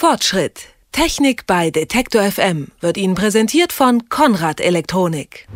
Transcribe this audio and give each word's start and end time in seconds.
Fortschritt. 0.00 0.68
Technik 0.92 1.46
bei 1.46 1.70
Detektor 1.70 2.22
FM 2.22 2.68
wird 2.80 2.96
Ihnen 2.96 3.14
präsentiert 3.14 3.70
von 3.70 4.08
Konrad 4.08 4.58
Elektronik. 4.58 5.46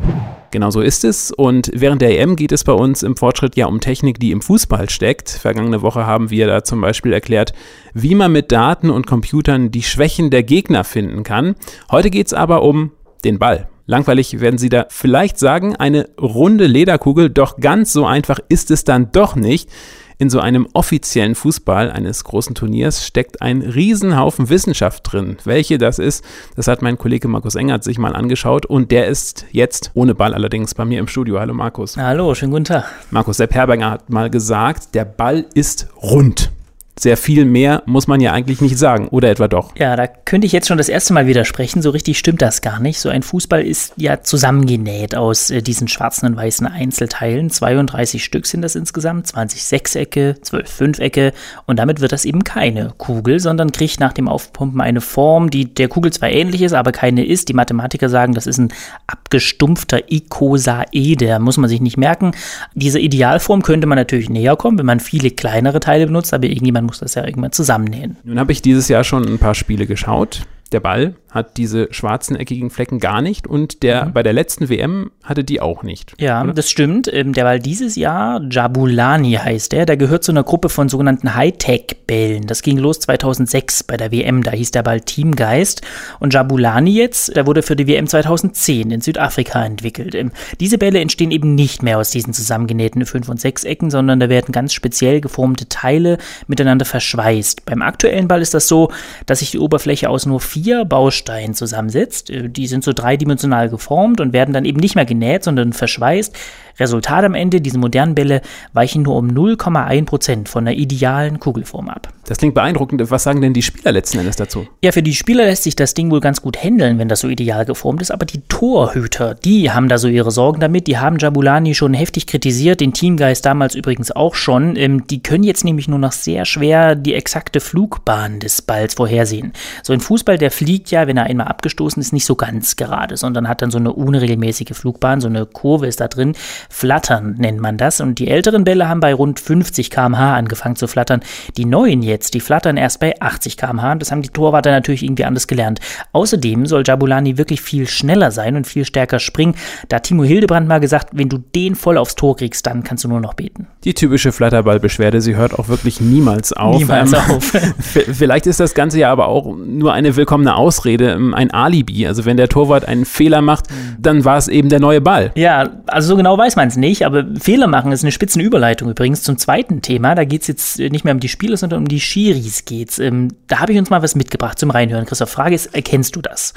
Genau 0.51 0.69
so 0.69 0.81
ist 0.81 1.03
es. 1.03 1.31
Und 1.31 1.71
während 1.73 2.03
der 2.03 2.19
EM 2.19 2.35
geht 2.35 2.51
es 2.51 2.63
bei 2.63 2.71
uns 2.71 3.01
im 3.01 3.17
Fortschritt 3.17 3.55
ja 3.55 3.65
um 3.65 3.81
Technik, 3.81 4.19
die 4.19 4.29
im 4.29 4.43
Fußball 4.43 4.87
steckt. 4.91 5.31
Vergangene 5.31 5.81
Woche 5.81 6.05
haben 6.05 6.29
wir 6.29 6.45
da 6.45 6.63
zum 6.63 6.79
Beispiel 6.79 7.11
erklärt, 7.11 7.53
wie 7.95 8.13
man 8.13 8.33
mit 8.33 8.51
Daten 8.51 8.91
und 8.91 9.07
Computern 9.07 9.71
die 9.71 9.81
Schwächen 9.81 10.29
der 10.29 10.43
Gegner 10.43 10.83
finden 10.83 11.23
kann. 11.23 11.55
Heute 11.89 12.11
geht 12.11 12.27
es 12.27 12.33
aber 12.33 12.61
um 12.61 12.91
den 13.23 13.39
Ball. 13.39 13.67
Langweilig 13.87 14.41
werden 14.41 14.59
Sie 14.59 14.69
da 14.69 14.85
vielleicht 14.89 15.39
sagen, 15.39 15.75
eine 15.75 16.07
runde 16.21 16.67
Lederkugel, 16.67 17.31
doch 17.31 17.57
ganz 17.57 17.93
so 17.93 18.05
einfach 18.05 18.37
ist 18.47 18.69
es 18.69 18.83
dann 18.83 19.11
doch 19.11 19.35
nicht. 19.35 19.71
In 20.17 20.29
so 20.29 20.39
einem 20.39 20.65
offiziellen 20.71 21.35
Fußball 21.35 21.91
eines 21.91 22.23
großen 22.23 22.55
Turniers 22.55 23.05
steckt 23.05 23.41
ein 23.41 23.61
Riesenhaufen 23.61 24.49
Wissenschaft 24.49 25.11
drin. 25.11 25.35
Welche 25.43 25.77
das 25.77 25.99
ist, 25.99 26.23
das 26.55 26.67
hat 26.67 26.81
mein 26.81 26.97
Kollege 26.97 27.27
Markus 27.27 27.55
Engert 27.55 27.83
sich 27.83 27.97
mal 27.97 28.15
angeschaut 28.15 28.65
und 28.65 28.91
der 28.91 29.07
ist 29.07 29.45
jetzt, 29.51 29.91
ohne 29.93 30.15
Ball 30.15 30.33
allerdings, 30.33 30.73
bei 30.73 30.85
mir 30.85 30.99
im 30.99 31.09
Studio. 31.09 31.39
Hallo 31.41 31.53
Markus. 31.53 31.97
Hallo, 31.97 32.33
schönen 32.33 32.53
guten 32.53 32.63
Tag. 32.63 32.85
Markus 33.11 33.37
Sepp 33.37 33.53
Herberger 33.53 33.91
hat 33.91 34.09
mal 34.09 34.29
gesagt, 34.29 34.95
der 34.95 35.03
Ball 35.03 35.45
ist 35.53 35.89
rund 36.01 36.54
sehr 36.97 37.17
viel 37.17 37.43
mehr 37.43 37.83
muss 37.85 38.07
man 38.07 38.21
ja 38.21 38.31
eigentlich 38.31 38.61
nicht 38.61 38.77
sagen, 38.77 39.09
oder 39.09 39.29
etwa 39.29 39.49
doch? 39.49 39.75
Ja, 39.75 39.97
da 39.97 40.07
könnte 40.07 40.47
ich 40.47 40.53
jetzt 40.53 40.67
schon 40.67 40.77
das 40.77 40.87
erste 40.87 41.13
Mal 41.13 41.27
widersprechen. 41.27 41.81
So 41.81 41.89
richtig 41.89 42.17
stimmt 42.17 42.41
das 42.41 42.61
gar 42.61 42.79
nicht. 42.79 42.99
So 42.99 43.09
ein 43.09 43.21
Fußball 43.21 43.61
ist 43.61 43.93
ja 43.97 44.21
zusammengenäht 44.21 45.13
aus 45.13 45.49
äh, 45.49 45.61
diesen 45.61 45.89
schwarzen 45.89 46.25
und 46.27 46.37
weißen 46.37 46.65
Einzelteilen. 46.65 47.49
32 47.49 48.23
Stück 48.23 48.45
sind 48.45 48.61
das 48.61 48.75
insgesamt, 48.75 49.27
20 49.27 49.63
Sechsecke, 49.63 50.37
12 50.41 50.69
Fünfecke. 50.69 51.33
Und 51.65 51.79
damit 51.79 51.99
wird 51.99 52.13
das 52.13 52.23
eben 52.23 52.45
keine 52.45 52.93
Kugel, 52.97 53.41
sondern 53.41 53.73
kriegt 53.73 53.99
nach 53.99 54.13
dem 54.13 54.29
Aufpumpen 54.29 54.79
eine 54.79 55.01
Form, 55.01 55.49
die 55.49 55.73
der 55.73 55.89
Kugel 55.89 56.13
zwar 56.13 56.29
ähnlich 56.29 56.61
ist, 56.61 56.73
aber 56.73 56.93
keine 56.93 57.25
ist. 57.25 57.49
Die 57.49 57.53
Mathematiker 57.53 58.07
sagen, 58.07 58.33
das 58.33 58.47
ist 58.47 58.57
ein 58.57 58.73
abgestumpfter 59.07 60.11
Ikosaeder. 60.11 61.39
Muss 61.39 61.57
man 61.57 61.69
sich 61.69 61.81
nicht 61.81 61.97
merken. 61.97 62.31
Diese 62.73 62.99
Idealform 62.99 63.63
könnte 63.63 63.85
man 63.85 63.97
natürlich 63.97 64.29
näher 64.29 64.55
kommen, 64.55 64.77
wenn 64.77 64.85
man 64.85 65.01
viele 65.01 65.31
kleinere 65.31 65.81
Teile 65.81 66.05
benutzt, 66.05 66.33
aber 66.33 66.47
irgendjemand 66.47 66.84
muss 66.85 66.99
das 66.99 67.15
ja 67.15 67.25
irgendwann 67.25 67.51
zusammennähen. 67.51 68.17
Nun 68.23 68.39
habe 68.39 68.51
ich 68.51 68.61
dieses 68.61 68.87
Jahr 68.87 69.03
schon 69.03 69.25
ein 69.25 69.39
paar 69.39 69.55
Spiele 69.55 69.87
geschaut. 69.87 70.45
Der 70.75 70.81
Ball 70.81 71.15
hat 71.31 71.55
diese 71.55 71.87
schwarzen 71.91 72.35
eckigen 72.35 72.69
Flecken 72.69 72.99
gar 72.99 73.21
nicht 73.21 73.47
und 73.47 73.81
der 73.81 74.05
mhm. 74.05 74.13
bei 74.13 74.23
der 74.23 74.33
letzten 74.33 74.67
WM 74.67 75.11
hatte 75.23 75.45
die 75.45 75.61
auch 75.61 75.83
nicht. 75.83 76.13
Ja, 76.19 76.43
oder? 76.43 76.53
das 76.53 76.69
stimmt. 76.69 77.09
Ähm, 77.13 77.31
der 77.31 77.43
Ball 77.43 77.59
dieses 77.59 77.95
Jahr, 77.95 78.41
Jabulani 78.49 79.33
heißt 79.33 79.71
der, 79.71 79.85
der 79.85 79.95
gehört 79.95 80.25
zu 80.25 80.33
einer 80.33 80.43
Gruppe 80.43 80.67
von 80.67 80.89
sogenannten 80.89 81.33
Hightech-Bällen. 81.33 82.45
Das 82.47 82.61
ging 82.61 82.77
los 82.77 82.99
2006 82.99 83.83
bei 83.83 83.95
der 83.95 84.11
WM, 84.11 84.43
da 84.43 84.51
hieß 84.51 84.71
der 84.71 84.83
Ball 84.83 84.99
Teamgeist 84.99 85.81
und 86.19 86.33
Jabulani 86.33 86.91
jetzt, 86.91 87.33
der 87.33 87.47
wurde 87.47 87.61
für 87.61 87.77
die 87.77 87.87
WM 87.87 88.07
2010 88.07 88.91
in 88.91 88.99
Südafrika 88.99 89.65
entwickelt. 89.65 90.13
Ähm, 90.13 90.31
diese 90.59 90.77
Bälle 90.77 90.99
entstehen 90.99 91.31
eben 91.31 91.55
nicht 91.55 91.83
mehr 91.83 91.99
aus 91.99 92.11
diesen 92.11 92.33
zusammengenähten 92.33 93.05
Fünf- 93.05 93.29
und 93.29 93.39
Sechsecken, 93.39 93.89
sondern 93.91 94.19
da 94.19 94.27
werden 94.27 94.51
ganz 94.51 94.73
speziell 94.73 95.21
geformte 95.21 95.69
Teile 95.69 96.17
miteinander 96.47 96.83
verschweißt. 96.83 97.63
Beim 97.63 97.81
aktuellen 97.81 98.27
Ball 98.27 98.41
ist 98.41 98.53
das 98.53 98.67
so, 98.67 98.91
dass 99.25 99.39
sich 99.39 99.51
die 99.51 99.59
Oberfläche 99.59 100.09
aus 100.09 100.25
nur 100.25 100.41
vier 100.41 100.64
Bausteinen 100.85 101.53
zusammensetzt. 101.53 102.29
Äh, 102.29 102.49
die 102.49 102.67
sind 102.67 102.83
so 102.83 102.93
dreidimensional 102.93 103.69
geformt 103.69 104.19
und 104.19 104.33
werden 104.33 104.53
dann 104.53 104.65
eben 104.65 104.79
nicht 104.79 104.95
mehr 104.95 105.05
genäht, 105.05 105.43
sondern 105.43 105.73
verschweißt. 105.73 106.35
Resultat 106.79 107.23
am 107.23 107.35
Ende, 107.35 107.61
diese 107.61 107.77
modernen 107.77 108.15
Bälle 108.15 108.41
weichen 108.73 109.03
nur 109.03 109.15
um 109.15 109.27
0,1 109.29 110.05
Prozent 110.05 110.49
von 110.49 110.65
der 110.65 110.75
idealen 110.75 111.39
Kugelform 111.39 111.89
ab. 111.89 112.09
Das 112.27 112.39
klingt 112.39 112.55
beeindruckend. 112.55 113.01
Was 113.11 113.23
sagen 113.23 113.41
denn 113.41 113.53
die 113.53 113.61
Spieler 113.61 113.91
letzten 113.91 114.19
Endes 114.19 114.35
dazu? 114.35 114.67
Ja, 114.81 114.91
für 114.91 115.03
die 115.03 115.13
Spieler 115.13 115.45
lässt 115.45 115.63
sich 115.63 115.75
das 115.75 115.93
Ding 115.93 116.09
wohl 116.09 116.21
ganz 116.21 116.41
gut 116.41 116.61
handeln, 116.61 116.97
wenn 116.97 117.07
das 117.07 117.19
so 117.19 117.27
ideal 117.27 117.65
geformt 117.65 118.01
ist. 118.01 118.11
Aber 118.11 118.25
die 118.25 118.41
Torhüter, 118.47 119.35
die 119.35 119.71
haben 119.71 119.89
da 119.89 119.97
so 119.97 120.07
ihre 120.07 120.31
Sorgen 120.31 120.59
damit. 120.59 120.87
Die 120.87 120.97
haben 120.97 121.17
Jabulani 121.17 121.75
schon 121.75 121.93
heftig 121.93 122.25
kritisiert, 122.27 122.81
den 122.81 122.93
Teamgeist 122.93 123.45
damals 123.45 123.75
übrigens 123.75 124.11
auch 124.11 124.35
schon. 124.35 124.75
Ähm, 124.75 125.05
die 125.07 125.21
können 125.21 125.43
jetzt 125.43 125.63
nämlich 125.63 125.87
nur 125.87 125.99
noch 125.99 126.11
sehr 126.11 126.45
schwer 126.45 126.95
die 126.95 127.13
exakte 127.13 127.59
Flugbahn 127.59 128.39
des 128.39 128.61
Balls 128.61 128.95
vorhersehen. 128.95 129.53
So 129.83 129.93
ein 129.93 129.99
Fußball, 129.99 130.37
der 130.37 130.51
fliegt 130.51 130.91
ja, 130.91 131.07
wenn 131.07 131.17
er 131.17 131.25
einmal 131.25 131.47
abgestoßen 131.47 132.01
ist, 132.01 132.13
nicht 132.13 132.25
so 132.25 132.35
ganz 132.35 132.75
gerade, 132.75 133.17
sondern 133.17 133.47
hat 133.47 133.61
dann 133.61 133.71
so 133.71 133.77
eine 133.77 133.93
unregelmäßige 133.93 134.75
Flugbahn, 134.75 135.21
so 135.21 135.27
eine 135.27 135.45
Kurve 135.45 135.87
ist 135.87 135.99
da 135.99 136.07
drin. 136.07 136.33
Flattern 136.69 137.35
nennt 137.37 137.59
man 137.59 137.77
das. 137.77 138.01
Und 138.01 138.19
die 138.19 138.27
älteren 138.29 138.63
Bälle 138.63 138.89
haben 138.89 138.99
bei 138.99 139.13
rund 139.13 139.39
50 139.39 139.91
km/h 139.91 140.35
angefangen 140.35 140.75
zu 140.75 140.87
flattern. 140.87 141.21
Die 141.57 141.65
neuen 141.65 142.01
jetzt, 142.01 142.14
die 142.21 142.39
flattern 142.39 142.77
erst 142.77 142.99
bei 142.99 143.19
80 143.19 143.57
km/h. 143.57 143.95
Das 143.95 144.11
haben 144.11 144.21
die 144.21 144.29
Torwarter 144.29 144.71
natürlich 144.71 145.03
irgendwie 145.03 145.25
anders 145.25 145.47
gelernt. 145.47 145.79
Außerdem 146.11 146.65
soll 146.65 146.83
Jabulani 146.85 147.37
wirklich 147.37 147.61
viel 147.61 147.87
schneller 147.87 148.31
sein 148.31 148.55
und 148.55 148.67
viel 148.67 148.85
stärker 148.85 149.19
springen. 149.19 149.55
Da 149.89 149.99
Timo 149.99 150.23
Hildebrand 150.23 150.67
mal 150.67 150.79
gesagt, 150.79 151.09
wenn 151.13 151.29
du 151.29 151.37
den 151.37 151.75
voll 151.75 151.97
aufs 151.97 152.15
Tor 152.15 152.35
kriegst, 152.35 152.65
dann 152.65 152.83
kannst 152.83 153.03
du 153.03 153.07
nur 153.07 153.19
noch 153.19 153.33
beten. 153.33 153.67
Die 153.83 153.93
typische 153.93 154.31
Flatterballbeschwerde, 154.31 155.21
sie 155.21 155.35
hört 155.35 155.57
auch 155.57 155.67
wirklich 155.67 156.01
niemals 156.01 156.53
auf. 156.53 156.77
Niemals 156.77 157.13
ähm, 157.13 157.19
auf. 157.19 157.43
vielleicht 157.79 158.47
ist 158.47 158.59
das 158.59 158.73
Ganze 158.73 158.99
ja 158.99 159.11
aber 159.11 159.27
auch 159.27 159.55
nur 159.55 159.93
eine 159.93 160.15
willkommene 160.15 160.55
Ausrede, 160.55 161.11
ähm, 161.11 161.33
ein 161.33 161.51
Alibi. 161.51 162.07
Also 162.07 162.25
wenn 162.25 162.37
der 162.37 162.49
Torwart 162.49 162.87
einen 162.87 163.05
Fehler 163.05 163.41
macht, 163.41 163.65
dann 163.99 164.25
war 164.25 164.37
es 164.37 164.47
eben 164.47 164.69
der 164.69 164.79
neue 164.79 165.01
Ball. 165.01 165.31
Ja, 165.35 165.69
also 165.87 166.09
so 166.09 166.17
genau 166.17 166.37
weiß 166.37 166.55
man 166.55 166.67
es 166.67 166.77
nicht, 166.77 167.05
aber 167.05 167.25
Fehler 167.39 167.67
machen 167.67 167.91
ist 167.91 168.03
eine 168.03 168.11
Spitzenüberleitung 168.11 168.89
übrigens 168.89 169.21
zum 169.23 169.37
zweiten 169.37 169.81
Thema. 169.81 170.15
Da 170.15 170.23
geht 170.23 170.41
es 170.41 170.47
jetzt 170.47 170.79
nicht 170.79 171.05
mehr 171.05 171.13
um 171.13 171.19
die 171.19 171.29
Spieler, 171.29 171.57
sondern 171.57 171.79
um 171.79 171.87
die 171.87 171.99
Schiris 172.05 172.65
geht's. 172.65 172.99
Ähm, 172.99 173.35
da 173.47 173.59
habe 173.59 173.73
ich 173.73 173.77
uns 173.77 173.89
mal 173.89 174.01
was 174.01 174.15
mitgebracht 174.15 174.59
zum 174.59 174.69
Reinhören. 174.69 175.05
Christoph, 175.05 175.31
Frage 175.31 175.55
ist, 175.55 175.73
erkennst 175.75 176.15
du 176.15 176.21
das? 176.21 176.53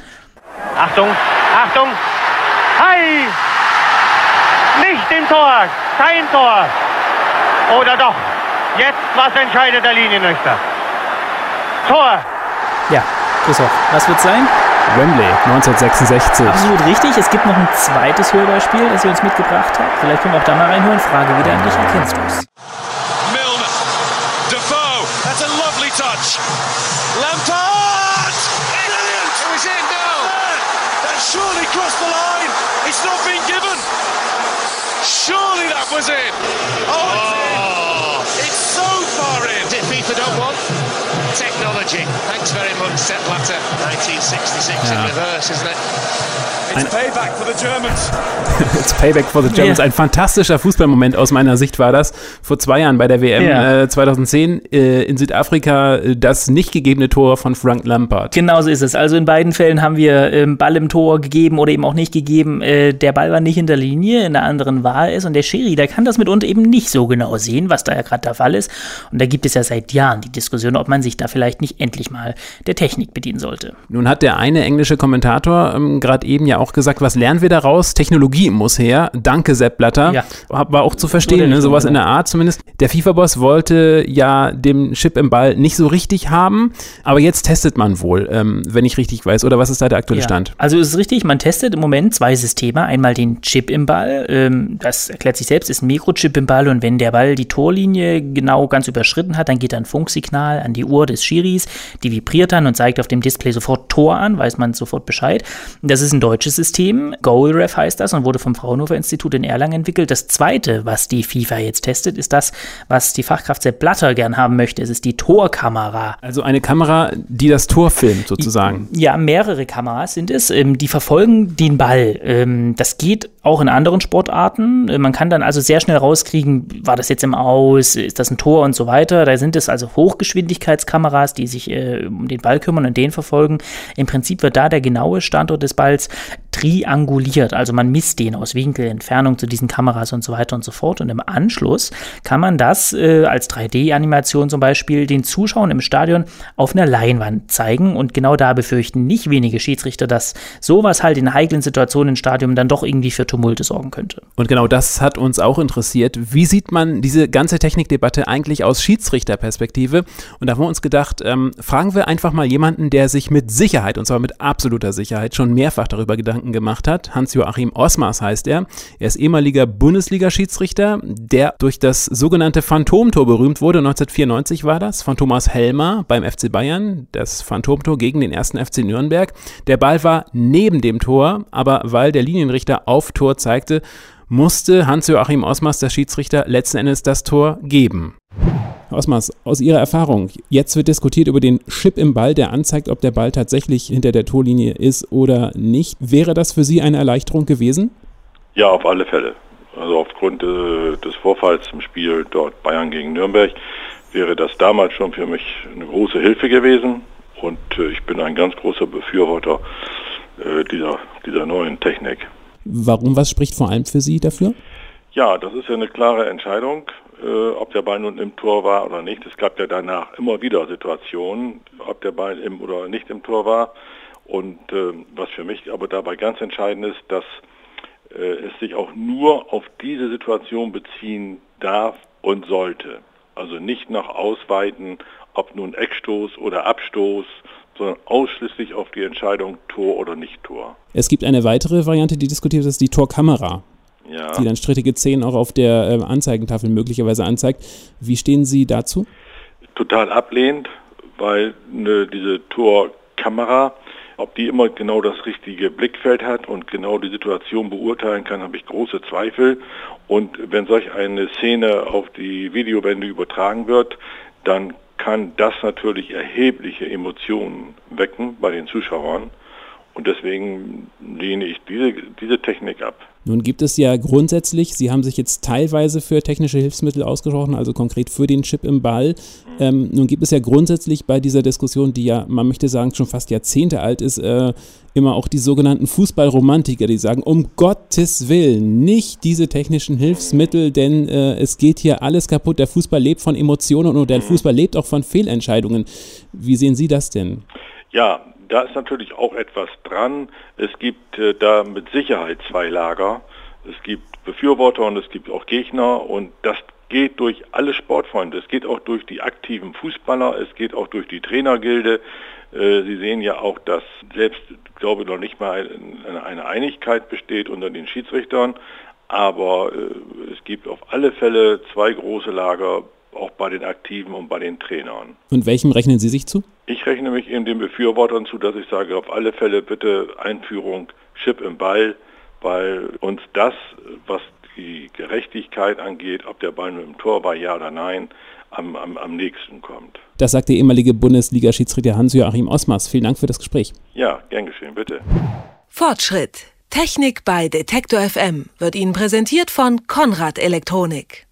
Achtung, 0.77 1.09
Achtung, 1.57 1.89
Hi! 2.79 3.27
Nicht 4.81 5.11
im 5.11 5.29
Tor, 5.29 5.67
kein 5.99 6.31
Tor. 6.31 6.65
Oder 7.81 7.97
doch? 7.97 8.15
Jetzt, 8.79 8.99
was 9.17 9.35
entscheidet 9.35 9.85
der 9.85 9.95
Linienrichter? 9.95 10.57
Tor! 11.89 12.19
Ja, 12.91 13.03
Christoph, 13.45 13.71
was 13.93 14.09
wird 14.09 14.21
sein? 14.21 14.47
Wembley 14.97 15.27
1966. 15.47 16.47
Absolut 16.47 16.87
richtig. 16.87 17.17
Es 17.19 17.29
gibt 17.29 17.45
noch 17.45 17.57
ein 17.57 17.69
zweites 17.75 18.33
Hörbeispiel, 18.33 18.89
das 18.91 19.05
ihr 19.05 19.11
uns 19.11 19.23
mitgebracht 19.23 19.79
habt. 19.79 19.99
Vielleicht 20.01 20.23
können 20.23 20.35
wir 20.35 20.41
auch 20.41 20.45
da 20.45 20.55
mal 20.55 20.67
reinhören. 20.71 21.01
Frage 21.01 21.37
wieder 21.37 21.53
an 21.53 21.63
dich. 21.65 21.75
Erkennst 21.75 22.17
du 22.17 22.21
es? 22.27 22.45
Was 35.99 36.09
in. 36.11 36.28
Technology. 41.88 42.12
Thanks 42.28 42.53
very 42.53 42.75
much, 42.75 42.99
Sepp 42.99 43.25
Blatter. 43.25 43.56
1966 43.88 44.91
ja. 44.91 45.04
in 45.04 45.09
reverse, 45.09 45.50
isn't 45.50 45.66
it? 45.66 45.76
It's 46.76 46.94
payback 46.94 47.32
for 47.32 47.44
the 47.44 47.59
Germans. 47.59 48.10
It's 48.78 48.93
payback 48.93 49.25
for 49.25 49.43
the 49.43 49.49
Germans. 49.49 49.78
Yeah. 49.78 49.87
Ein 49.87 49.93
fantastischer 49.93 50.59
Fußballmoment 50.59 51.16
aus 51.16 51.32
meiner 51.32 51.56
Sicht 51.56 51.78
war 51.78 51.93
das. 51.93 52.12
Vor 52.43 52.59
zwei 52.59 52.81
Jahren 52.81 52.99
bei 52.99 53.09
der 53.09 53.21
WM 53.22 53.43
yeah. 53.43 53.82
äh, 53.82 53.88
2010 53.88 54.71
äh, 54.71 55.03
in 55.03 55.16
Südafrika 55.16 55.97
äh, 55.97 56.16
das 56.16 56.49
nicht 56.49 56.72
gegebene 56.72 57.09
Tor 57.09 57.37
von 57.37 57.54
Frank 57.54 57.84
Lampard. 57.84 58.34
Genau 58.34 58.60
so 58.60 58.70
ist 58.70 58.82
es. 58.82 58.94
Also 58.94 59.16
in 59.16 59.25
beiden 59.25 59.53
Fällen 59.53 59.81
haben 59.81 59.97
wir 59.97 60.32
ähm, 60.32 60.59
Ball 60.59 60.76
im 60.76 60.88
Tor 60.88 61.20
gegeben 61.20 61.59
oder 61.59 61.72
eben 61.72 61.84
auch 61.84 61.94
nicht 61.94 62.12
gegeben. 62.12 62.60
Äh, 62.60 62.93
der 62.93 63.12
Ball 63.12 63.32
war 63.32 63.41
nicht 63.41 63.56
in 63.56 63.66
der 63.66 63.76
Linie, 63.76 64.26
in 64.26 64.34
der 64.34 64.43
anderen 64.43 64.84
war 64.84 65.10
es. 65.10 65.25
Und 65.25 65.32
der 65.32 65.43
Schiri, 65.43 65.75
der 65.75 65.88
kann 65.88 66.05
das 66.05 66.19
mitunter 66.19 66.47
eben 66.47 66.62
nicht 66.62 66.91
so 66.91 67.06
genau 67.06 67.37
sehen, 67.38 67.70
was 67.70 67.82
da 67.84 67.94
ja 67.94 68.03
gerade 68.03 68.22
der 68.22 68.34
Fall 68.34 68.55
ist. 68.55 68.70
Und 69.10 69.20
da 69.20 69.26
gibt 69.26 69.47
es 69.47 69.55
ja 69.55 69.65
seit 69.65 69.93
Jahren 69.93 70.20
die 70.20 70.31
Diskussion, 70.31 70.76
ob 70.76 70.88
man 70.88 71.02
sich 71.02 71.17
da 71.17 71.29
vielleicht 71.29 71.61
nicht 71.61 71.78
endlich 71.81 72.11
mal 72.11 72.35
der 72.67 72.75
Technik 72.75 73.15
bedienen 73.15 73.39
sollte. 73.39 73.75
Nun 73.89 74.09
hat 74.09 74.23
der 74.23 74.37
eine 74.37 74.65
englische 74.65 74.97
Kommentator 74.97 75.75
ähm, 75.75 76.01
gerade 76.01 76.27
eben 76.27 76.47
ja 76.47 76.59
auch 76.59 76.73
gesagt, 76.73 77.01
was 77.01 77.15
lernen 77.15 77.41
wir 77.41 77.49
daraus? 77.49 77.95
Technologie 77.95 78.51
muss 78.51 78.79
her. 78.79 79.11
Danke, 79.15 79.55
Sepp 79.55 79.79
Blatter. 79.79 80.13
Ja. 80.13 80.25
War 80.49 80.83
auch 80.83 80.95
zu 80.95 81.09
verstehen, 81.09 81.51
ne? 81.51 81.63
sowas 81.63 81.85
in 81.85 81.95
der 81.95 82.07
Art 82.07 82.29
zumindest. 82.29 82.61
Der 82.81 82.89
FIFA-Boss 82.89 83.41
wollte 83.41 84.05
ja 84.07 84.53
den 84.53 84.93
Chip 84.93 85.17
im 85.17 85.31
Ball 85.31 85.57
nicht 85.57 85.77
so 85.77 85.87
richtig 85.87 86.31
haben, 86.31 86.73
aber 87.05 87.21
jetzt 87.21 87.43
testet 87.43 87.77
man 87.77 88.01
wohl, 88.01 88.29
ähm, 88.31 88.63
wenn 88.69 88.85
ich 88.85 88.99
richtig 88.99 89.25
weiß. 89.25 89.45
Oder 89.45 89.59
was 89.59 89.71
ist 89.71 89.81
da 89.81 89.89
der 89.89 89.99
aktuelle 89.99 90.21
ja. 90.21 90.29
Stand? 90.29 90.53
Also 90.59 90.79
ist 90.79 90.97
richtig, 90.97 91.25
man 91.25 91.39
testet 91.39 91.75
im 91.75 91.81
Moment 91.81 92.15
zwei 92.15 92.35
Systeme. 92.37 92.83
Einmal 92.83 93.15
den 93.15 93.41
Chip 93.43 93.71
im 93.71 93.87
Ball, 93.87 94.27
ähm, 94.29 94.79
das 94.81 95.09
erklärt 95.09 95.37
sich 95.37 95.47
selbst, 95.47 95.71
ist 95.71 95.83
ein 95.83 95.87
Mikrochip 95.87 96.37
im 96.37 96.47
Ball 96.47 96.69
und 96.69 96.83
wenn 96.83 96.99
der 96.99 97.13
Ball 97.13 97.35
die 97.35 97.47
Torlinie 97.47 98.23
genau 98.23 98.69
ganz 98.69 98.89
überschritten 98.89 99.37
hat, 99.37 99.49
dann 99.49 99.59
geht 99.59 99.75
ein 99.75 99.85
Funksignal 99.85 100.61
an 100.61 100.73
die 100.73 100.85
Uhr 100.85 101.07
des 101.07 101.25
Schiris. 101.25 101.67
Die 102.03 102.12
vibriert 102.12 102.53
dann 102.53 102.67
und 102.67 102.76
zeigt 102.76 103.00
auf 103.00 103.09
dem 103.09 103.20
Display 103.20 103.53
sofort 103.53 103.88
Tor 103.88 104.17
an, 104.17 104.38
weiß 104.38 104.59
man 104.59 104.75
sofort 104.75 105.06
Bescheid. 105.06 105.43
Das 105.82 106.00
ist 106.00 106.12
ein 106.12 106.20
deutsches 106.20 106.56
System. 106.56 107.15
GoalRef 107.23 107.76
heißt 107.76 108.00
das 108.00 108.12
und 108.12 108.25
wurde 108.25 108.38
vom 108.38 108.55
Fraunhofer 108.55 108.97
Institut 108.97 109.35
in 109.35 109.44
Erlangen 109.44 109.75
entwickelt. 109.75 110.11
Das 110.11 110.29
zweite, 110.29 110.85
was 110.85 111.09
die 111.09 111.23
FIFA 111.23 111.59
jetzt 111.59 111.82
testet, 111.82 112.19
ist 112.19 112.32
das, 112.32 112.53
was 112.88 113.12
die 113.12 113.23
Fachkraft 113.23 113.62
Sepp 113.62 113.79
Blatter 113.79 114.15
gern 114.15 114.37
haben 114.37 114.56
möchte. 114.56 114.82
Es 114.82 114.91
ist 114.91 115.05
die 115.05 115.17
Torkamera. 115.17 116.17
Also 116.20 116.43
eine 116.43 116.61
Kamera, 116.61 117.12
die 117.29 117.49
das 117.49 117.67
Tor 117.67 117.91
filmt, 117.91 118.29
sozusagen. 118.29 118.88
Ja, 118.93 119.17
mehrere 119.17 119.67
Kameras 119.67 120.15
sind 120.15 120.31
es. 120.31 120.50
Ähm, 120.50 120.79
die 120.79 120.88
verfolgen 120.88 121.56
den 121.56 121.79
Ball. 121.79 122.19
Ähm, 122.23 122.75
das 122.76 122.99
geht 122.99 123.31
auch 123.43 123.61
in 123.61 123.69
anderen 123.69 124.00
Sportarten. 124.00 124.88
Äh, 124.88 124.99
man 124.99 125.12
kann 125.12 125.31
dann 125.31 125.43
also 125.43 125.61
sehr 125.61 125.81
schnell 125.81 125.97
rauskriegen, 125.97 126.82
war 126.85 126.97
das 126.97 127.09
jetzt 127.09 127.25
im 127.25 127.35
Aus, 127.35 127.97
ist 127.97 128.19
das 128.19 128.31
ein 128.31 128.37
Tor 128.37 128.65
und 128.65 128.75
so 128.75 128.87
weiter. 128.87 129.25
Da 129.25 129.37
sind 129.37 129.56
es 129.56 129.69
also 129.69 129.91
Hochgeschwindigkeitskameras, 129.97 131.35
die 131.35 131.47
sich 131.49 131.71
äh, 131.71 132.06
um 132.06 132.29
den 132.29 132.41
Ball 132.41 132.61
kümmern 132.61 132.87
und 132.87 132.97
den 132.97 133.11
verfolgen. 133.11 133.59
Im 133.97 134.06
Prinzip 134.06 134.43
wird 134.43 134.56
da 134.56 134.69
der 134.69 134.81
genaue 134.81 135.21
Standort 135.21 135.62
des 135.62 135.75
Balls 135.75 136.09
trianguliert. 136.58 137.55
Also 137.55 137.72
man 137.72 137.90
misst 137.90 138.19
den 138.19 138.34
aus 138.34 138.55
Winkel, 138.55 138.87
Entfernung 138.87 139.38
zu 139.38 139.46
diesen 139.46 139.69
Kameras 139.69 140.12
und 140.12 140.25
so 140.25 140.32
weiter 140.32 140.56
und 140.56 140.64
so 140.64 140.72
fort. 140.72 141.00
Und 141.00 141.08
im 141.08 141.20
Anschluss 141.25 141.90
kann 142.25 142.40
man 142.40 142.58
das 142.58 142.93
äh, 142.93 143.25
als 143.25 143.49
3D-Animation 143.49 144.50
zum 144.50 144.58
Beispiel 144.58 145.06
den 145.06 145.22
Zuschauern 145.22 145.70
im 145.70 145.81
Stadion 145.81 146.25
auf 146.56 146.75
einer 146.75 146.87
Leinwand 146.87 147.50
zeigen. 147.52 147.96
Und 147.96 148.12
genau 148.12 148.37
da 148.37 148.55
befürchten 148.55 149.06
nicht 149.06 149.31
wenige 149.31 149.60
Schiedsrichter, 149.60 150.06
dass 150.06 150.34
sowas 150.60 151.02
halt 151.02 151.16
in 151.16 151.32
heiklen 151.32 151.62
Situationen 151.62 152.10
im 152.10 152.16
Stadion 152.16 152.56
dann 152.56 152.69
doch 152.69 152.82
irgendwie 152.82 153.10
für 153.10 153.26
Tumulte 153.26 153.62
sorgen 153.62 153.90
könnte. 153.90 154.22
Und 154.34 154.49
genau 154.49 154.66
das 154.66 155.00
hat 155.00 155.16
uns 155.16 155.38
auch 155.38 155.58
interessiert. 155.58 156.19
Wie 156.32 156.46
sieht 156.46 156.72
man 156.72 157.02
diese 157.02 157.28
ganze 157.28 157.58
Technikdebatte 157.58 158.26
eigentlich 158.26 158.64
aus 158.64 158.82
Schiedsrichterperspektive? 158.82 160.05
Und 160.40 160.46
da 160.49 160.55
haben 160.55 160.60
wir 160.60 160.66
uns 160.66 160.82
gedacht, 160.82 161.22
ähm, 161.25 161.52
fragen 161.60 161.94
wir 161.94 162.08
einfach 162.08 162.32
mal 162.32 162.46
jemanden, 162.46 162.90
der 162.90 163.08
sich 163.08 163.31
mit 163.31 163.50
Sicherheit, 163.50 163.96
und 163.99 164.06
zwar 164.06 164.19
mit 164.19 164.40
absoluter 164.40 164.93
Sicherheit, 164.93 165.37
schon 165.37 165.55
mehrfach 165.55 165.87
darüber 165.87 166.16
Gedanken 166.16 166.48
gemacht 166.53 166.89
hat. 166.89 167.15
Hans-Joachim 167.15 167.73
Osmars 167.75 168.21
heißt 168.21 168.47
er. 168.47 168.67
Er 168.99 169.06
ist 169.06 169.17
ehemaliger 169.17 169.67
Bundesliga-Schiedsrichter, 169.67 171.00
der 171.03 171.55
durch 171.59 171.79
das 171.79 172.05
sogenannte 172.06 172.62
Phantomtor 172.62 173.27
berühmt 173.27 173.61
wurde. 173.61 173.79
1994 173.79 174.65
war 174.65 174.79
das, 174.79 175.03
von 175.03 175.17
Thomas 175.17 175.49
Helmer 175.49 176.05
beim 176.09 176.25
FC 176.25 176.50
Bayern. 176.50 177.09
Das 177.12 177.43
Phantomtor 177.43 177.99
gegen 177.99 178.21
den 178.21 178.33
ersten 178.33 178.65
FC 178.65 178.79
Nürnberg. 178.79 179.33
Der 179.67 179.77
Ball 179.77 180.03
war 180.05 180.27
neben 180.33 180.81
dem 180.81 180.99
Tor, 180.99 181.45
aber 181.50 181.83
weil 181.85 182.12
der 182.12 182.23
Linienrichter 182.23 182.89
auf 182.89 183.12
Tor 183.12 183.37
zeigte, 183.37 183.83
musste 184.29 184.87
Hans-Joachim 184.87 185.43
Osmars, 185.43 185.79
der 185.79 185.91
Schiedsrichter, 185.91 186.44
letzten 186.47 186.79
Endes 186.79 187.03
das 187.03 187.25
Tor 187.25 187.59
geben. 187.62 188.15
Osmars, 188.90 189.32
aus 189.44 189.61
Ihrer 189.61 189.79
Erfahrung, 189.79 190.31
jetzt 190.50 190.76
wird 190.76 190.88
diskutiert 190.88 191.29
über 191.29 191.40
den 191.40 191.61
Chip 191.69 191.99
im 191.99 192.14
Ball, 192.14 192.35
der 192.35 192.52
anzeigt, 192.52 192.88
ob 192.88 193.00
der 193.00 193.11
Ball 193.11 193.32
tatsächlich 193.32 193.87
hinter 193.87 194.12
der 194.12 194.25
Torlinie 194.25 194.73
ist 194.73 195.12
oder 195.12 195.52
nicht. 195.55 195.96
Wäre 196.00 196.35
das 196.35 196.52
für 196.52 196.64
Sie 196.64 196.81
eine 196.81 196.96
Erleichterung 196.96 197.46
gewesen? 197.46 197.90
Ja, 198.55 198.69
auf 198.69 198.85
alle 198.87 199.05
Fälle. 199.06 199.35
Also 199.79 199.99
aufgrund 199.99 200.43
äh, 200.43 200.96
des 201.05 201.14
Vorfalls 201.17 201.69
im 201.73 201.81
Spiel 201.81 202.26
dort 202.31 202.62
Bayern 202.62 202.90
gegen 202.90 203.12
Nürnberg 203.12 203.52
wäre 204.12 204.35
das 204.35 204.50
damals 204.58 204.93
schon 204.94 205.12
für 205.12 205.26
mich 205.26 205.43
eine 205.75 205.87
große 205.87 206.19
Hilfe 206.20 206.49
gewesen. 206.49 207.02
Und 207.41 207.58
äh, 207.79 207.91
ich 207.91 208.02
bin 208.02 208.20
ein 208.20 208.34
ganz 208.34 208.56
großer 208.56 208.87
Befürworter 208.87 209.61
äh, 210.38 210.64
dieser, 210.64 210.99
dieser 211.25 211.46
neuen 211.46 211.79
Technik. 211.79 212.26
Warum, 212.64 213.17
was 213.17 213.31
spricht 213.31 213.55
vor 213.55 213.70
allem 213.70 213.84
für 213.84 214.00
Sie 214.00 214.19
dafür? 214.20 214.55
Ja, 215.12 215.38
das 215.38 215.55
ist 215.55 215.69
ja 215.69 215.75
eine 215.75 215.88
klare 215.88 216.28
Entscheidung, 216.28 216.90
äh, 217.22 217.49
ob 217.50 217.72
der 217.72 217.82
Ball 217.82 217.99
nun 217.99 218.19
im 218.19 218.37
Tor 218.37 218.64
war 218.64 218.87
oder 218.87 219.02
nicht. 219.02 219.25
Es 219.26 219.37
gab 219.37 219.58
ja 219.58 219.66
danach 219.66 220.19
immer 220.19 220.40
wieder 220.43 220.66
Situationen, 220.66 221.60
ob 221.78 222.00
der 222.02 222.12
Ball 222.12 222.38
im 222.38 222.60
oder 222.60 222.88
nicht 222.88 223.10
im 223.10 223.22
Tor 223.22 223.44
war. 223.44 223.72
Und 224.26 224.58
äh, 224.72 224.93
was 225.14 225.31
für 225.31 225.44
mich 225.44 225.72
aber 225.72 225.88
dabei 225.88 226.16
ganz 226.16 226.40
entscheidend 226.40 226.87
ist, 226.87 227.02
dass 227.08 227.25
äh, 228.14 228.46
es 228.46 228.58
sich 228.60 228.75
auch 228.75 228.94
nur 228.94 229.52
auf 229.52 229.64
diese 229.81 230.10
Situation 230.10 230.72
beziehen 230.72 231.40
darf 231.60 231.96
und 232.20 232.46
sollte. 232.46 233.00
Also 233.34 233.55
nicht 233.55 233.88
nach 233.88 234.08
Ausweiten, 234.08 234.99
ob 235.32 235.55
nun 235.55 235.72
Eckstoß 235.75 236.37
oder 236.38 236.66
Abstoß 236.66 237.25
sondern 237.78 237.96
ausschließlich 238.06 238.75
auf 238.75 238.90
die 238.90 239.05
Entscheidung 239.05 239.56
Tor 239.69 239.96
oder 239.96 240.16
nicht 240.16 240.43
Tor. 240.43 240.76
Es 240.93 241.08
gibt 241.08 241.25
eine 241.25 241.44
weitere 241.44 241.87
Variante, 241.87 242.19
die 242.19 242.26
diskutiert 242.26 242.66
ist, 242.66 242.81
die 242.81 242.88
Torkamera. 242.88 243.62
Ja. 244.10 244.32
Die 244.38 244.44
dann 244.44 244.56
strittige 244.56 244.93
Szenen 244.94 245.22
auch 245.22 245.34
auf 245.34 245.52
der 245.52 245.90
äh, 245.90 246.02
Anzeigentafel 246.02 246.70
möglicherweise 246.70 247.25
anzeigt. 247.25 247.64
Wie 248.00 248.16
stehen 248.16 248.44
Sie 248.44 248.66
dazu? 248.66 249.06
Total 249.75 250.10
ablehnend, 250.10 250.69
weil 251.19 251.55
ne, 251.70 252.06
diese 252.06 252.40
Torkamera, 252.49 253.75
ob 254.16 254.34
die 254.34 254.49
immer 254.49 254.69
genau 254.69 255.00
das 255.00 255.26
richtige 255.26 255.70
Blickfeld 255.70 256.22
hat 256.22 256.49
und 256.49 256.66
genau 256.69 256.99
die 256.99 257.10
Situation 257.10 257.70
beurteilen 257.70 258.25
kann, 258.25 258.40
habe 258.40 258.56
ich 258.56 258.66
große 258.66 259.00
Zweifel. 259.02 259.60
Und 260.08 260.38
wenn 260.50 260.66
solch 260.66 260.93
eine 260.93 261.28
Szene 261.38 261.87
auf 261.87 262.06
die 262.16 262.52
Videowände 262.55 263.06
übertragen 263.06 263.66
wird, 263.66 263.99
dann 264.44 264.75
kann 264.96 265.32
das 265.37 265.55
natürlich 265.62 266.10
erhebliche 266.10 266.90
Emotionen 266.90 267.75
wecken 267.90 268.37
bei 268.40 268.50
den 268.50 268.66
Zuschauern. 268.66 269.31
Und 269.94 270.06
deswegen 270.06 270.90
lehne 271.00 271.46
ich 271.46 271.60
diese, 271.69 271.93
diese 272.20 272.40
Technik 272.40 272.82
ab. 272.82 272.96
Nun 273.29 273.43
gibt 273.43 273.61
es 273.61 273.77
ja 273.77 273.97
grundsätzlich, 273.97 274.75
Sie 274.75 274.91
haben 274.91 275.03
sich 275.03 275.19
jetzt 275.19 275.45
teilweise 275.45 276.01
für 276.01 276.23
technische 276.23 276.59
Hilfsmittel 276.59 277.03
ausgesprochen, 277.03 277.55
also 277.55 277.75
konkret 277.75 278.09
für 278.09 278.27
den 278.27 278.43
Chip 278.43 278.65
im 278.65 278.81
Ball. 278.81 279.15
Ähm, 279.61 279.91
nun 279.93 280.07
gibt 280.07 280.23
es 280.23 280.31
ja 280.31 280.39
grundsätzlich 280.39 281.05
bei 281.05 281.21
dieser 281.21 281.43
Diskussion, 281.43 281.93
die 281.93 282.05
ja, 282.05 282.25
man 282.29 282.49
möchte 282.49 282.69
sagen, 282.69 282.95
schon 282.95 283.07
fast 283.07 283.31
Jahrzehnte 283.31 283.81
alt 283.81 284.01
ist, 284.01 284.19
äh, 284.19 284.55
immer 284.95 285.15
auch 285.15 285.29
die 285.29 285.39
sogenannten 285.39 285.87
Fußballromantiker, 285.87 286.87
die 286.87 286.97
sagen, 286.97 287.23
um 287.23 287.49
Gottes 287.57 288.29
Willen, 288.29 288.81
nicht 288.81 289.25
diese 289.25 289.49
technischen 289.49 289.99
Hilfsmittel, 289.99 290.71
denn 290.71 291.09
äh, 291.09 291.35
es 291.35 291.59
geht 291.59 291.81
hier 291.81 292.03
alles 292.03 292.29
kaputt. 292.29 292.59
Der 292.59 292.67
Fußball 292.67 293.01
lebt 293.01 293.21
von 293.21 293.37
Emotionen 293.37 293.97
und 293.97 294.09
der 294.09 294.19
mhm. 294.19 294.23
Fußball 294.23 294.55
lebt 294.55 294.75
auch 294.75 294.87
von 294.87 295.03
Fehlentscheidungen. 295.03 295.85
Wie 296.33 296.57
sehen 296.57 296.75
Sie 296.75 296.89
das 296.89 297.11
denn? 297.11 297.43
Ja, 297.93 298.21
da 298.49 298.62
ist 298.62 298.75
natürlich 298.75 299.12
auch 299.12 299.35
etwas 299.35 299.69
dran. 299.85 300.29
Es 300.56 300.71
gibt 300.79 301.19
äh, 301.19 301.35
da 301.35 301.65
mit 301.65 301.91
Sicherheit 301.91 302.39
zwei 302.49 302.69
Lager. 302.69 303.23
Es 303.69 303.83
gibt 303.83 304.25
Befürworter 304.25 304.83
und 304.83 304.97
es 304.97 305.09
gibt 305.11 305.31
auch 305.31 305.47
Gegner 305.47 306.09
und 306.09 306.33
das 306.43 306.56
geht 306.89 307.21
durch 307.21 307.43
alle 307.53 307.75
Sportfreunde. 307.75 308.39
Es 308.39 308.49
geht 308.49 308.65
auch 308.65 308.81
durch 308.81 309.05
die 309.05 309.21
aktiven 309.21 309.75
Fußballer, 309.75 310.39
es 310.39 310.55
geht 310.55 310.75
auch 310.75 310.87
durch 310.87 311.06
die 311.09 311.21
Trainergilde. 311.21 312.00
Äh, 312.53 312.83
Sie 312.83 312.97
sehen 312.97 313.21
ja 313.21 313.39
auch, 313.41 313.59
dass 313.59 313.83
selbst, 314.15 314.41
glaube 314.77 315.03
ich, 315.03 315.09
noch 315.09 315.19
nicht 315.19 315.39
mal 315.41 315.71
eine 316.25 316.47
Einigkeit 316.47 317.09
besteht 317.09 317.49
unter 317.49 317.71
den 317.71 317.87
Schiedsrichtern. 317.87 318.55
Aber 319.09 319.73
äh, 319.73 320.33
es 320.33 320.43
gibt 320.44 320.69
auf 320.69 320.93
alle 320.93 321.12
Fälle 321.12 321.61
zwei 321.73 321.93
große 321.93 322.31
Lager, 322.31 322.85
bei 323.38 323.49
den 323.49 323.64
Aktiven 323.64 324.12
und 324.14 324.29
bei 324.29 324.38
den 324.38 324.58
Trainern. 324.58 325.17
Und 325.31 325.46
welchem 325.46 325.73
rechnen 325.73 325.99
Sie 325.99 326.08
sich 326.08 326.26
zu? 326.26 326.43
Ich 326.67 326.84
rechne 326.84 327.10
mich 327.10 327.29
eben 327.29 327.44
den 327.44 327.58
Befürwortern 327.58 328.27
zu, 328.27 328.36
dass 328.36 328.55
ich 328.56 328.69
sage, 328.69 328.96
auf 328.96 329.10
alle 329.10 329.32
Fälle 329.32 329.63
bitte 329.63 330.08
Einführung 330.19 330.89
Chip 331.24 331.41
im 331.41 331.56
Ball, 331.56 331.96
weil 332.41 332.91
uns 333.01 333.20
das, 333.32 333.55
was 334.06 334.20
die 334.56 334.91
Gerechtigkeit 334.93 335.79
angeht, 335.79 336.27
ob 336.27 336.41
der 336.41 336.51
Ball 336.51 336.72
nur 336.72 336.84
im 336.84 336.98
Tor 336.98 337.24
war, 337.24 337.34
ja 337.34 337.55
oder 337.55 337.70
nein, 337.70 338.08
am, 338.51 338.77
am, 338.77 338.96
am 338.96 339.17
nächsten 339.17 339.63
kommt. 339.63 339.98
Das 340.19 340.32
sagt 340.32 340.48
der 340.48 340.56
ehemalige 340.56 340.94
Bundesliga-Schiedsrichter 340.94 341.96
Hans-Joachim 341.96 342.48
Osmars. 342.48 342.89
Vielen 342.89 343.05
Dank 343.05 343.19
für 343.19 343.27
das 343.27 343.39
Gespräch. 343.39 343.72
Ja, 343.94 344.22
gern 344.31 344.46
geschehen, 344.46 344.74
bitte. 344.74 345.01
Fortschritt. 345.69 346.46
Technik 346.70 347.24
bei 347.24 347.48
Detektor 347.48 348.01
FM 348.01 348.46
wird 348.58 348.74
Ihnen 348.74 348.93
präsentiert 348.93 349.51
von 349.51 349.86
Konrad 349.86 350.39
Elektronik. 350.39 351.28